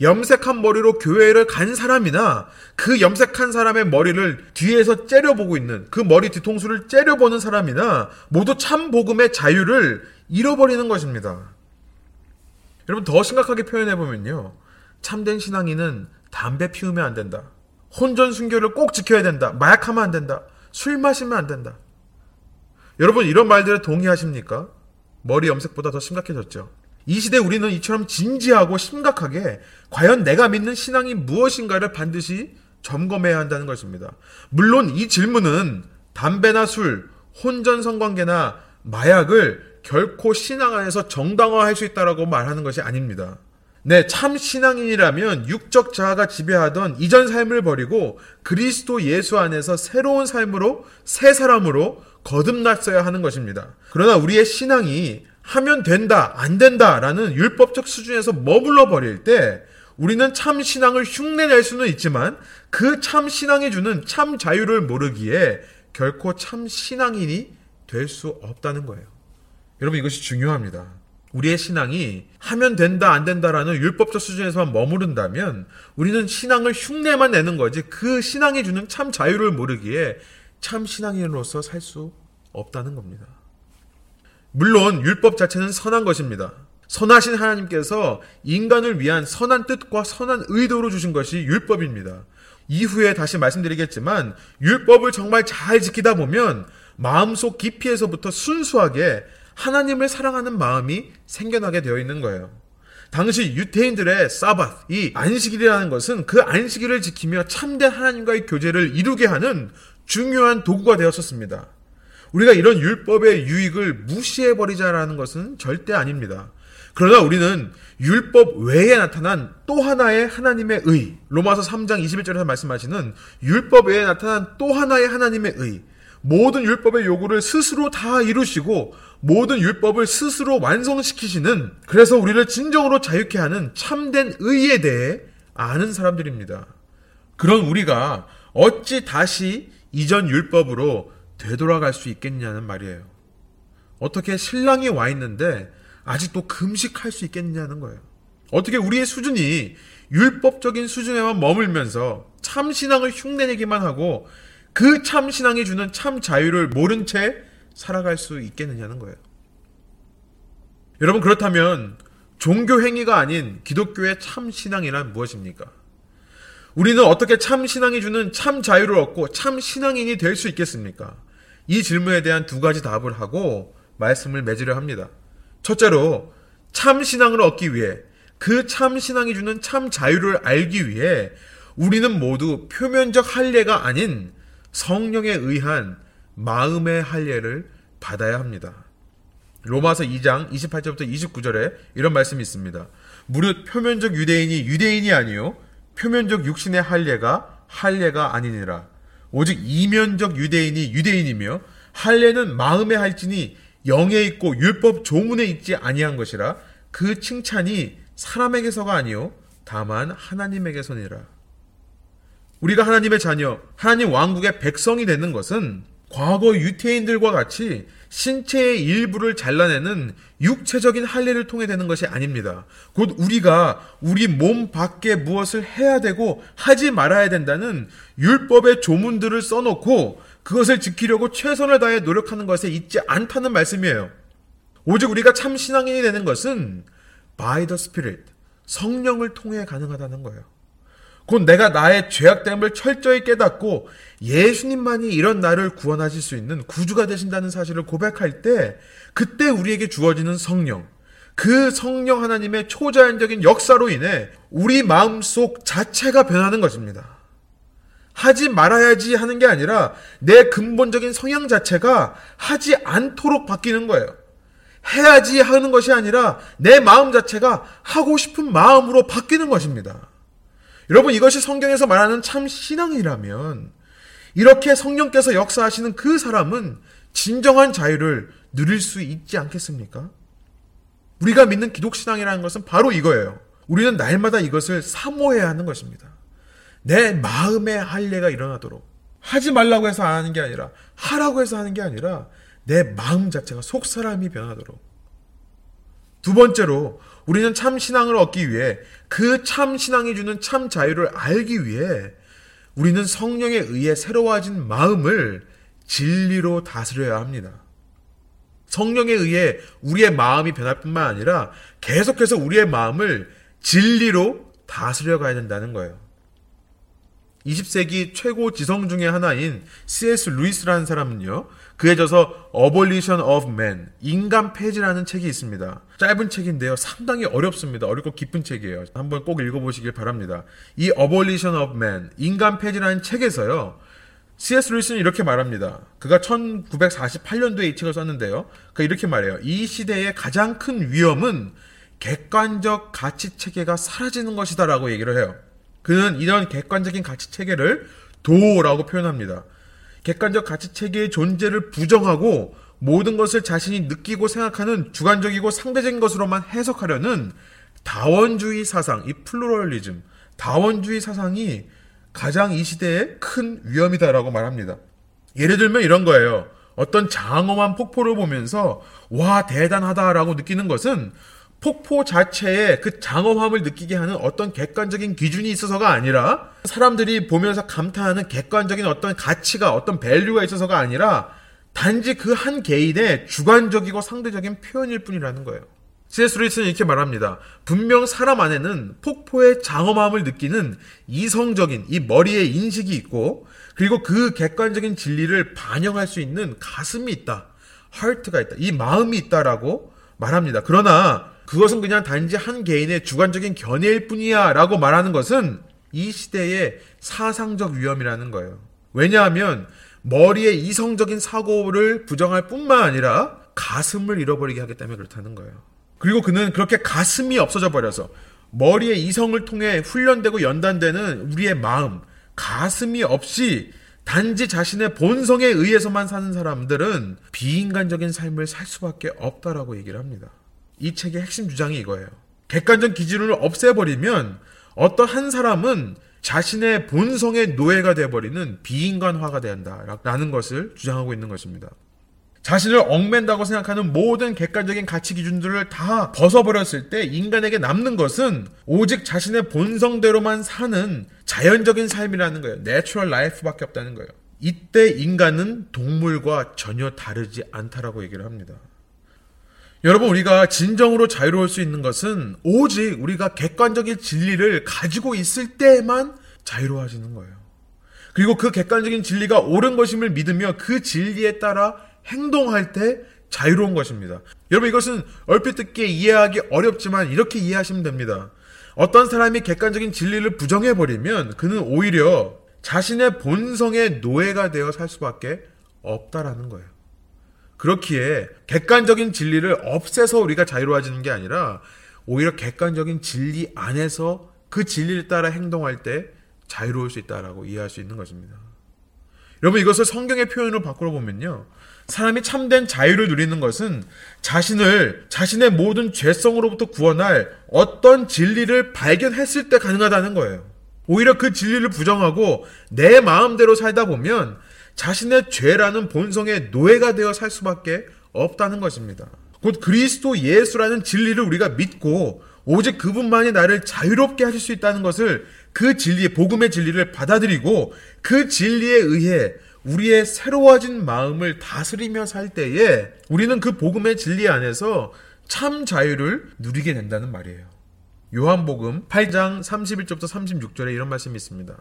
[0.00, 6.88] 염색한 머리로 교회를 간 사람이나 그 염색한 사람의 머리를 뒤에서 째려보고 있는 그 머리 뒤통수를
[6.88, 11.50] 째려보는 사람이나 모두 참 복음의 자유를 잃어버리는 것입니다.
[12.88, 14.54] 여러분 더 심각하게 표현해 보면요.
[15.02, 17.50] 참된 신앙인은 담배 피우면 안 된다.
[17.98, 19.52] 혼전 순교를 꼭 지켜야 된다.
[19.52, 20.42] 마약하면 안 된다.
[20.72, 21.76] 술 마시면 안 된다.
[23.00, 24.68] 여러분 이런 말들에 동의하십니까?
[25.22, 26.70] 머리 염색보다 더 심각해졌죠.
[27.06, 29.60] 이 시대 우리는 이처럼 진지하고 심각하게
[29.90, 34.12] 과연 내가 믿는 신앙이 무엇인가를 반드시 점검해야 한다는 것입니다.
[34.48, 37.08] 물론 이 질문은 담배나 술,
[37.42, 43.38] 혼전 성관계나 마약을 결코 신앙 안에서 정당화할 수 있다라고 말하는 것이 아닙니다.
[43.82, 51.32] 네, 참 신앙인이라면 육적 자아가 지배하던 이전 삶을 버리고 그리스도 예수 안에서 새로운 삶으로 새
[51.32, 53.74] 사람으로 거듭났어야 하는 것입니다.
[53.90, 59.62] 그러나 우리의 신앙이 하면 된다, 안 된다라는 율법적 수준에서 머물러 버릴 때
[59.96, 62.38] 우리는 참 신앙을 흉내낼 수는 있지만
[62.70, 65.60] 그 참 신앙이 주는 참 자유를 모르기에
[65.92, 67.52] 결코 참 신앙인이
[67.88, 69.04] 될 수 없다는 거예요.
[69.80, 70.86] 여러분 이것이 중요합니다.
[71.32, 78.20] 우리의 신앙이 하면 된다 안 된다라는 율법적 수준에서만 머무른다면 우리는 신앙을 흉내만 내는 거지 그
[78.20, 80.18] 신앙이 주는 참 자유를 모르기에
[80.60, 82.12] 참 신앙인으로서 살 수
[82.52, 83.26] 없다는 겁니다.
[84.52, 86.52] 물론 율법 자체는 선한 것입니다.
[86.88, 92.24] 선하신 하나님께서 인간을 위한 선한 뜻과 선한 의도로 주신 것이 율법입니다.
[92.66, 101.82] 이후에 다시 말씀드리겠지만 율법을 정말 잘 지키다 보면 마음속 깊이에서부터 순수하게 하나님을 사랑하는 마음이 생겨나게
[101.82, 102.50] 되어 있는 거예요.
[103.10, 109.70] 당시 유태인들의 사bat, 이 안식일이라는 것은 그 안식일을 지키며 참된 하나님과의 교제를 이루게 하는
[110.06, 111.66] 중요한 도구가 되었었습니다.
[112.32, 116.50] 우리가 이런 율법의 유익을 무시해버리자라는 것은 절대 아닙니다.
[116.94, 124.04] 그러나 우리는 율법 외에 나타난 또 하나의 하나님의 의, 로마서 3장 21절에서 말씀하시는 율법 외에
[124.04, 125.82] 나타난 또 하나의 하나님의 의,
[126.22, 133.70] 모든 율법의 요구를 스스로 다 이루시고 모든 율법을 스스로 완성시키시는 그래서 우리를 진정으로 자유케 하는
[133.74, 135.20] 참된 의에 대해
[135.54, 136.66] 아는 사람들입니다.
[137.36, 143.02] 그런 우리가 어찌 다시 이전 율법으로 되돌아갈 수 있겠냐는 말이에요.
[143.98, 145.72] 어떻게 신랑이 와 있는데
[146.04, 147.98] 아직도 금식할 수 있겠냐는 거예요.
[148.52, 149.76] 어떻게 우리의 수준이
[150.12, 154.28] 율법적인 수준에만 머물면서 참 신앙을 흉내내기만 하고
[154.72, 157.36] 그 참 신앙이 주는 참 자유를 모른 채
[157.74, 159.16] 살아갈 수 있겠느냐는 거예요.
[161.00, 161.96] 여러분 그렇다면
[162.38, 165.64] 종교 행위가 아닌 기독교의 참 신앙이란 무엇입니까?
[166.74, 171.16] 우리는 어떻게 참 신앙이 주는 참 자유를 얻고 참 신앙인이 될 수 있겠습니까?
[171.70, 175.08] 이 질문에 대한 두 가지 답을 하고 말씀을 맺으려 합니다.
[175.62, 176.34] 첫째로
[176.72, 177.98] 참 신앙을 얻기 위해
[178.38, 181.30] 그 참 신앙이 주는 참 자유를 알기 위해
[181.76, 184.32] 우리는 모두 표면적 할례가 아닌
[184.72, 185.96] 성령에 의한
[186.34, 188.74] 마음의 할례를 받아야 합니다.
[189.62, 192.88] 로마서 2장 28절부터 29절에 이런 말씀이 있습니다.
[193.26, 195.56] 무릇 표면적 유대인이 유대인이 아니요
[195.96, 198.89] 표면적 육신의 할례가 할례가 아니니라.
[199.32, 201.60] 오직 이면적 유대인이 유대인이며
[201.92, 206.56] 할례는 마음에 할지니 영에 있고 율법 조문에 있지 아니한 것이라
[206.90, 209.32] 그 칭찬이 사람에게서가 아니요
[209.64, 211.26] 다만 하나님에게서니라.
[212.60, 221.04] 우리가 하나님의 자녀, 하나님 왕국의 백성이 되는 것은 과거 유태인들과 같이 신체의 일부를 잘라내는 육체적인
[221.04, 222.66] 할례를 통해 되는 것이 아닙니다.
[222.92, 230.80] 곧 우리가 우리 몸 밖에 무엇을 해야 되고 하지 말아야 된다는 율법의 조문들을 써놓고 그것을
[230.80, 234.10] 지키려고 최선을 다해 노력하는 것에 있지 않다는 말씀이에요.
[234.84, 236.84] 오직 우리가 참 신앙인이 되는 것은
[237.36, 238.24] by the Spirit,
[238.66, 240.42] 성령을 통해 가능하다는 거예요.
[241.30, 243.88] 곧 내가 나의 죄악됨을 철저히 깨닫고
[244.20, 248.76] 예수님만이 이런 나를 구원하실 수 있는 구주가 되신다는 사실을 고백할 때
[249.14, 250.88] 그때 우리에게 주어지는 성령
[251.36, 257.18] 그 성령 하나님의 초자연적인 역사로 인해 우리 마음속 자체가 변하는 것입니다.
[258.12, 264.16] 하지 말아야지 하는 게 아니라 내 근본적인 성향 자체가 하지 않도록 바뀌는 거예요.
[264.92, 270.09] 해야지 하는 것이 아니라 내 마음 자체가 하고 싶은 마음으로 바뀌는 것입니다.
[270.90, 273.72] 여러분 이것이 성경에서 말하는 참 신앙이라면
[274.34, 276.78] 이렇게 성령께서 역사하시는 그 사람은
[277.12, 280.10] 진정한 자유를 누릴 수 있지 않겠습니까?
[281.20, 283.38] 우리가 믿는 기독신앙이라는 것은 바로 이거예요.
[283.68, 286.08] 우리는 날마다 이것을 사모해야 하는 것입니다.
[286.82, 288.88] 내 마음의 할례가 일어나도록
[289.20, 292.26] 하지 말라고 해서 안 하는 게 아니라 하라고 해서 하는 게 아니라
[292.64, 294.80] 내 마음 자체가 속 사람이 변하도록
[296.22, 302.10] 두 번째로 우리는 참 신앙을 얻기 위해 그 참 신앙이 주는 참 자유를 알기 위해
[302.74, 305.46] 우리는 성령에 의해 새로워진 마음을
[305.86, 307.52] 진리로 다스려야 합니다.
[308.66, 316.00] 성령에 의해 우리의 마음이 변할 뿐만 아니라 계속해서 우리의 마음을 진리로 다스려 가야 된다는 거예요.
[317.46, 320.30] 20세기 최고 지성 중의 하나인 C.S.
[320.30, 321.48] 루이스라는 사람은요,
[321.80, 325.80] 그에 져서 Abolition of Man, 인간 폐지라는 책이 있습니다.
[325.96, 327.86] 짧은 책인데요, 상당히 어렵습니다.
[327.86, 328.84] 어렵고 깊은 책이에요.
[328.92, 330.44] 한번 꼭 읽어보시길 바랍니다.
[330.76, 333.80] 이 Abolition of Man, 인간 폐지라는 책에서요,
[334.36, 334.72] C.S.
[334.72, 335.80] 루이스는 이렇게 말합니다.
[335.98, 338.50] 그가 1948년도에 이 책을 썼는데요.
[338.74, 339.38] 그가 이렇게 말해요.
[339.40, 341.52] 이 시대의 가장 큰 위험은
[341.98, 345.34] 객관적 가치 체계가 사라지는 것이다라고 얘기를 해요.
[345.80, 347.88] 그는 이런 객관적인 가치 체계를
[348.22, 349.44] 도라고 표현합니다.
[350.02, 357.32] 객관적 가치 체계의 존재를 부정하고 모든 것을 자신이 느끼고 생각하는 주관적이고 상대적인 것으로만 해석하려는
[357.84, 360.02] 다원주의 사상, 이 플루럴리즘,
[360.36, 361.66] 다원주의 사상이
[362.12, 364.76] 가장 이 시대에 큰 위험이다라고 말합니다.
[365.36, 366.48] 예를 들면 이런 거예요.
[366.76, 371.12] 어떤 장엄한 폭포를 보면서 와 대단하다라고 느끼는 것은
[371.60, 378.86] 폭포 자체에 그 장엄함을 느끼게 하는 어떤 객관적인 기준이 있어서가 아니라 사람들이 보면서 감탄하는 객관적인
[378.86, 381.28] 어떤 가치가 어떤 value가 있어서가 아니라
[381.74, 385.62] 단지 그 한 개인의 주관적이고 상대적인 표현일 뿐이라는 거예요.
[386.08, 386.38] C.S.
[386.38, 387.38] 루이스는 이렇게 말합니다.
[387.64, 393.46] 분명 사람 안에는 폭포의 장엄함을 느끼는 이성적인 이 머리의 인식이 있고
[393.76, 397.46] 그리고 그 객관적인 진리를 반영할 수 있는 가슴이 있다.
[397.90, 398.56] 하트가 있다.
[398.58, 400.62] 이 마음이 있다라고 말합니다.
[400.64, 405.60] 그러나 그것은 그냥 단지 한 개인의 주관적인 견해일 뿐이야 라고 말하는 것은
[405.90, 408.60] 이 시대의 사상적 위험이라는 거예요.
[408.92, 409.66] 왜냐하면
[410.02, 415.50] 머리의 이성적인 사고를 부정할 뿐만 아니라 가슴을 잃어버리게 하기 때문에 그렇다는 거예요.
[415.98, 418.10] 그리고 그는 그렇게 가슴이 없어져 버려서
[418.52, 422.00] 머리의 이성을 통해 훈련되고 연단되는 우리의 마음,
[422.36, 423.72] 가슴이 없이
[424.04, 430.30] 단지 자신의 본성에 의해서만 사는 사람들은 비인간적인 삶을 살 수밖에 없다라고 얘기를 합니다.
[430.80, 432.08] 이 책의 핵심 주장이 이거예요.
[432.48, 434.40] 객관적 기준을 없애버리면
[434.74, 441.68] 어떤 한 사람은 자신의 본성의 노예가 되어버리는 비인간화가 된다라는 것을 주장하고 있는 것입니다.
[442.42, 449.50] 자신을 얽맨다고 생각하는 모든 객관적인 가치 기준들을 다 벗어버렸을 때 인간에게 남는 것은 오직 자신의
[449.50, 452.56] 본성대로만 사는 자연적인 삶이라는 거예요.
[452.56, 454.08] natural life밖에 없다는 거예요.
[454.40, 458.54] 이때 인간은 동물과 전혀 다르지 않다라고 얘기를 합니다.
[459.82, 467.14] 여러분 우리가 진정으로 자유로울 수 있는 것은 오직 우리가 객관적인 진리를 가지고 있을 때만 자유로워지는
[467.14, 467.32] 거예요.
[468.12, 474.20] 그리고 그 객관적인 진리가 옳은 것임을 믿으며 그 진리에 따라 행동할 때 자유로운 것입니다.
[474.50, 478.30] 여러분 이것은 얼핏 듣기에 이해하기 어렵지만 이렇게 이해하시면 됩니다.
[478.74, 485.42] 어떤 사람이 객관적인 진리를 부정해 버리면 그는 오히려 자신의 본성의 노예가 되어 살 수밖에
[485.82, 486.66] 없다라는 거예요.
[487.60, 491.60] 그렇기에 객관적인 진리를 없애서 우리가 자유로워지는 게 아니라
[492.06, 496.06] 오히려 객관적인 진리 안에서 그 진리를 따라 행동할 때
[496.48, 498.34] 자유로울 수 있다라고 이해할 수 있는 것입니다.
[499.42, 501.46] 여러분 이것을 성경의 표현으로 바꾸어 보면요.
[501.86, 503.84] 사람이 참된 자유를 누리는 것은
[504.22, 510.46] 자신을 자신의 모든 죄성으로부터 구원할 어떤 진리를 발견했을 때 가능하다는 거예요.
[510.86, 514.38] 오히려 그 진리를 부정하고 내 마음대로 살다 보면
[514.80, 519.10] 자신의 죄라는 본성의 노예가 되어 살 수밖에 없다는 것입니다.
[519.42, 525.76] 곧 그리스도 예수라는 진리를 우리가 믿고 오직 그분만이 나를 자유롭게 하실 수 있다는 것을 그
[525.76, 533.58] 진리, 복음의 진리를 받아들이고 그 진리에 의해 우리의 새로워진 마음을 다스리며 살 때에 우리는 그
[533.58, 534.94] 복음의 진리 안에서
[535.28, 537.46] 참 자유를 누리게 된다는 말이에요.
[538.14, 541.54] 요한복음 8장 31절부터 36절에 이런 말씀이 있습니다.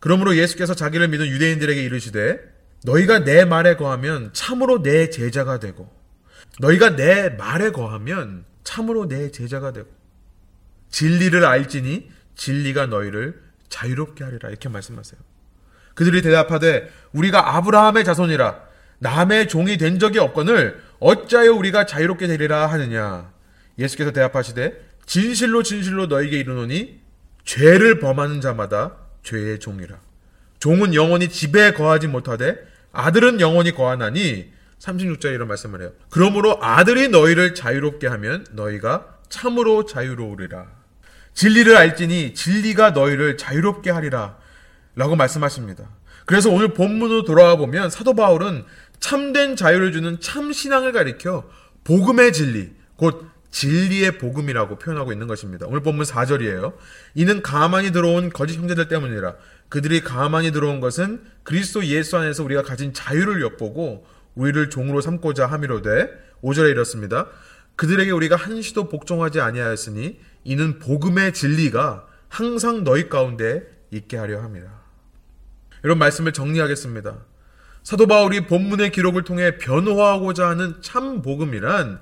[0.00, 2.40] 그러므로 예수께서 자기를 믿은 유대인들에게 이르시되
[2.84, 5.90] 너희가 내 말에 거하면 참으로 내 제자가 되고
[6.60, 9.88] 너희가 내 말에 거하면 참으로 내 제자가 되고
[10.90, 15.20] 진리를 알지니 진리가 너희를 자유롭게 하리라 이렇게 말씀하세요.
[15.94, 18.68] 그들이 대답하되 우리가 아브라함의 자손이라
[19.00, 23.32] 남의 종이 된 적이 없거늘 어찌하여 우리가 자유롭게 되리라 하느냐
[23.78, 27.00] 예수께서 대답하시되 진실로 진실로 너에게 이르노니
[27.44, 28.96] 죄를 범하는 자마다
[29.28, 29.98] 죄의 종이라
[30.58, 32.56] 종은 영원히 집에 거하지 못하되
[32.92, 35.92] 아들은 영원히 거하나니 36절에 이런 말씀을 해요.
[36.08, 40.66] 그러므로 아들이 너희를 자유롭게 하면 너희가 참으로 자유로우리라.
[41.34, 44.38] 진리를 알지니 진리가 너희를 자유롭게 하리라.
[44.94, 45.88] 라고 말씀하십니다.
[46.26, 48.64] 그래서 오늘 본문으로 돌아와 보면 사도 바울은
[49.00, 51.48] 참된 자유를 주는 참 신앙을 가리켜
[51.84, 55.66] 복음의 진리, 곧 진리의 복음이라고 표현하고 있는 것입니다.
[55.66, 56.74] 오늘 본문 4절이에요.
[57.14, 59.34] 이는 가만히 들어온 거짓 형제들 때문이라.
[59.68, 66.10] 그들이 가만히 들어온 것은 그리스도 예수 안에서 우리가 가진 자유를 엿보고 우리를 종으로 삼고자 함이로되
[66.42, 67.28] 5절에 이렇습니다.
[67.76, 74.70] 그들에게 우리가 한시도 복종하지 아니하였으니 이는 복음의 진리가 항상 너희 가운데 있게 하려 합니다.
[75.84, 77.16] 이런 말씀을 정리하겠습니다.
[77.82, 82.00] 사도 바울이 본문의 기록을 통해 변호하고자 하는 참 복음이란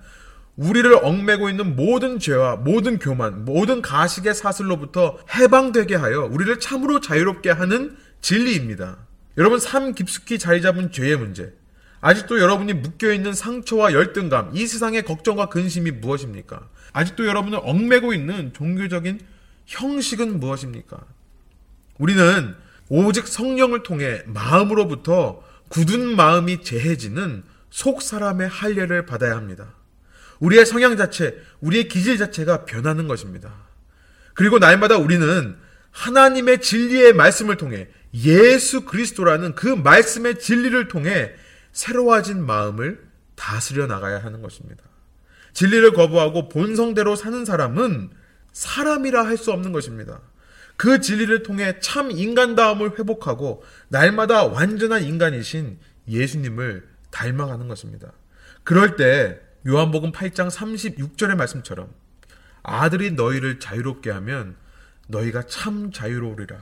[0.57, 7.51] 우리를 얽매고 있는 모든 죄와 모든 교만, 모든 가식의 사슬로부터 해방되게 하여 우리를 참으로 자유롭게
[7.51, 8.97] 하는 진리입니다.
[9.37, 11.53] 여러분 삶 깊숙이 자리 잡은 죄의 문제,
[12.01, 16.69] 아직도 여러분이 묶여있는 상처와 열등감, 이 세상의 걱정과 근심이 무엇입니까?
[16.93, 19.21] 아직도 여러분을 얽매고 있는 종교적인
[19.67, 20.99] 형식은 무엇입니까?
[21.99, 22.55] 우리는
[22.89, 29.76] 오직 성령을 통해 마음으로부터 굳은 마음이 재해지는 속 사람의 할례를 받아야 합니다.
[30.41, 33.53] 우리의 성향 자체, 우리의 기질 자체가 변하는 것입니다.
[34.35, 35.57] 그리고 날마다 우리는
[35.91, 41.33] 하나님의 진리의 말씀을 통해 예수 그리스도라는 그 말씀의 진리를 통해
[41.73, 44.83] 새로워진 마음을 다스려 나가야 하는 것입니다.
[45.53, 48.11] 진리를 거부하고 본성대로 사는 사람은
[48.53, 50.21] 사람이라 할 수 없는 것입니다.
[50.77, 55.79] 그 진리를 통해 참 인간다움을 회복하고 날마다 완전한 인간이신
[56.09, 58.13] 예수님을 닮아가는 것입니다.
[58.65, 61.93] 그럴 때 요한복음 8장 36절의 말씀처럼
[62.63, 64.57] 아들이 너희를 자유롭게 하면
[65.09, 66.57] 너희가 참 자유로우리라.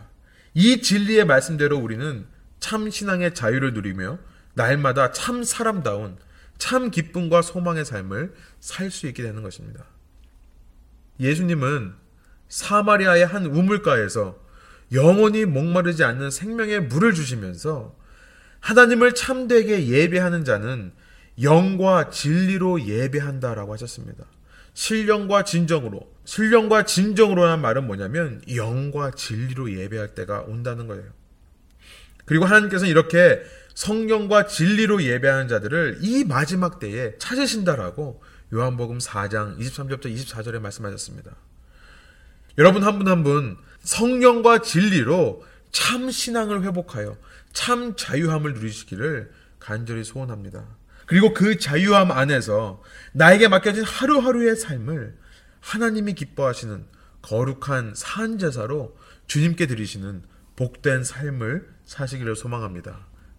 [0.55, 2.26] 이 진리의 말씀대로 우리는
[2.61, 4.18] 참 신앙의 자유를 누리며
[4.55, 6.16] 날마다 참 사람다운
[6.57, 9.84] 참 기쁨과 소망의 삶을 살 수 있게 되는 것입니다.
[11.20, 11.94] 예수님은
[12.48, 14.38] 사마리아의 한 우물가에서
[14.92, 17.96] 영원히 목마르지 않는 생명의 물을 주시면서
[18.61, 20.92] 하나님을 참되게 예배하는 자는
[21.43, 24.24] 영과 진리로 예배한다라고 하셨습니다.
[24.74, 31.05] 신령과 진정으로, 신령과 진정으로란 말은 뭐냐면 영과 진리로 예배할 때가 온다는 거예요.
[32.24, 33.41] 그리고 하나님께서는 이렇게
[33.74, 38.22] 성령과 진리로 예배하는 자들을 이 마지막 때에 찾으신다라고
[38.53, 41.32] 요한복음 4장 23절부터 24절에 말씀하셨습니다.
[42.59, 47.16] 여러분 한 분 한 분 성령과 진리로 참 신앙을 회복하여
[47.53, 50.64] 참 자유함을 누리시기를 간절히 소원합니다.
[51.14, 55.16] 그리고 그 자유함 안에서 나에게 맡겨진 하루하루의 삶을
[55.60, 56.86] 하나님이 기뻐하시는
[57.22, 58.96] 거룩한 산 제사로
[59.28, 60.24] 주님께 드리시는
[60.56, 63.06] 복된 삶을 사시기를 소망합니다.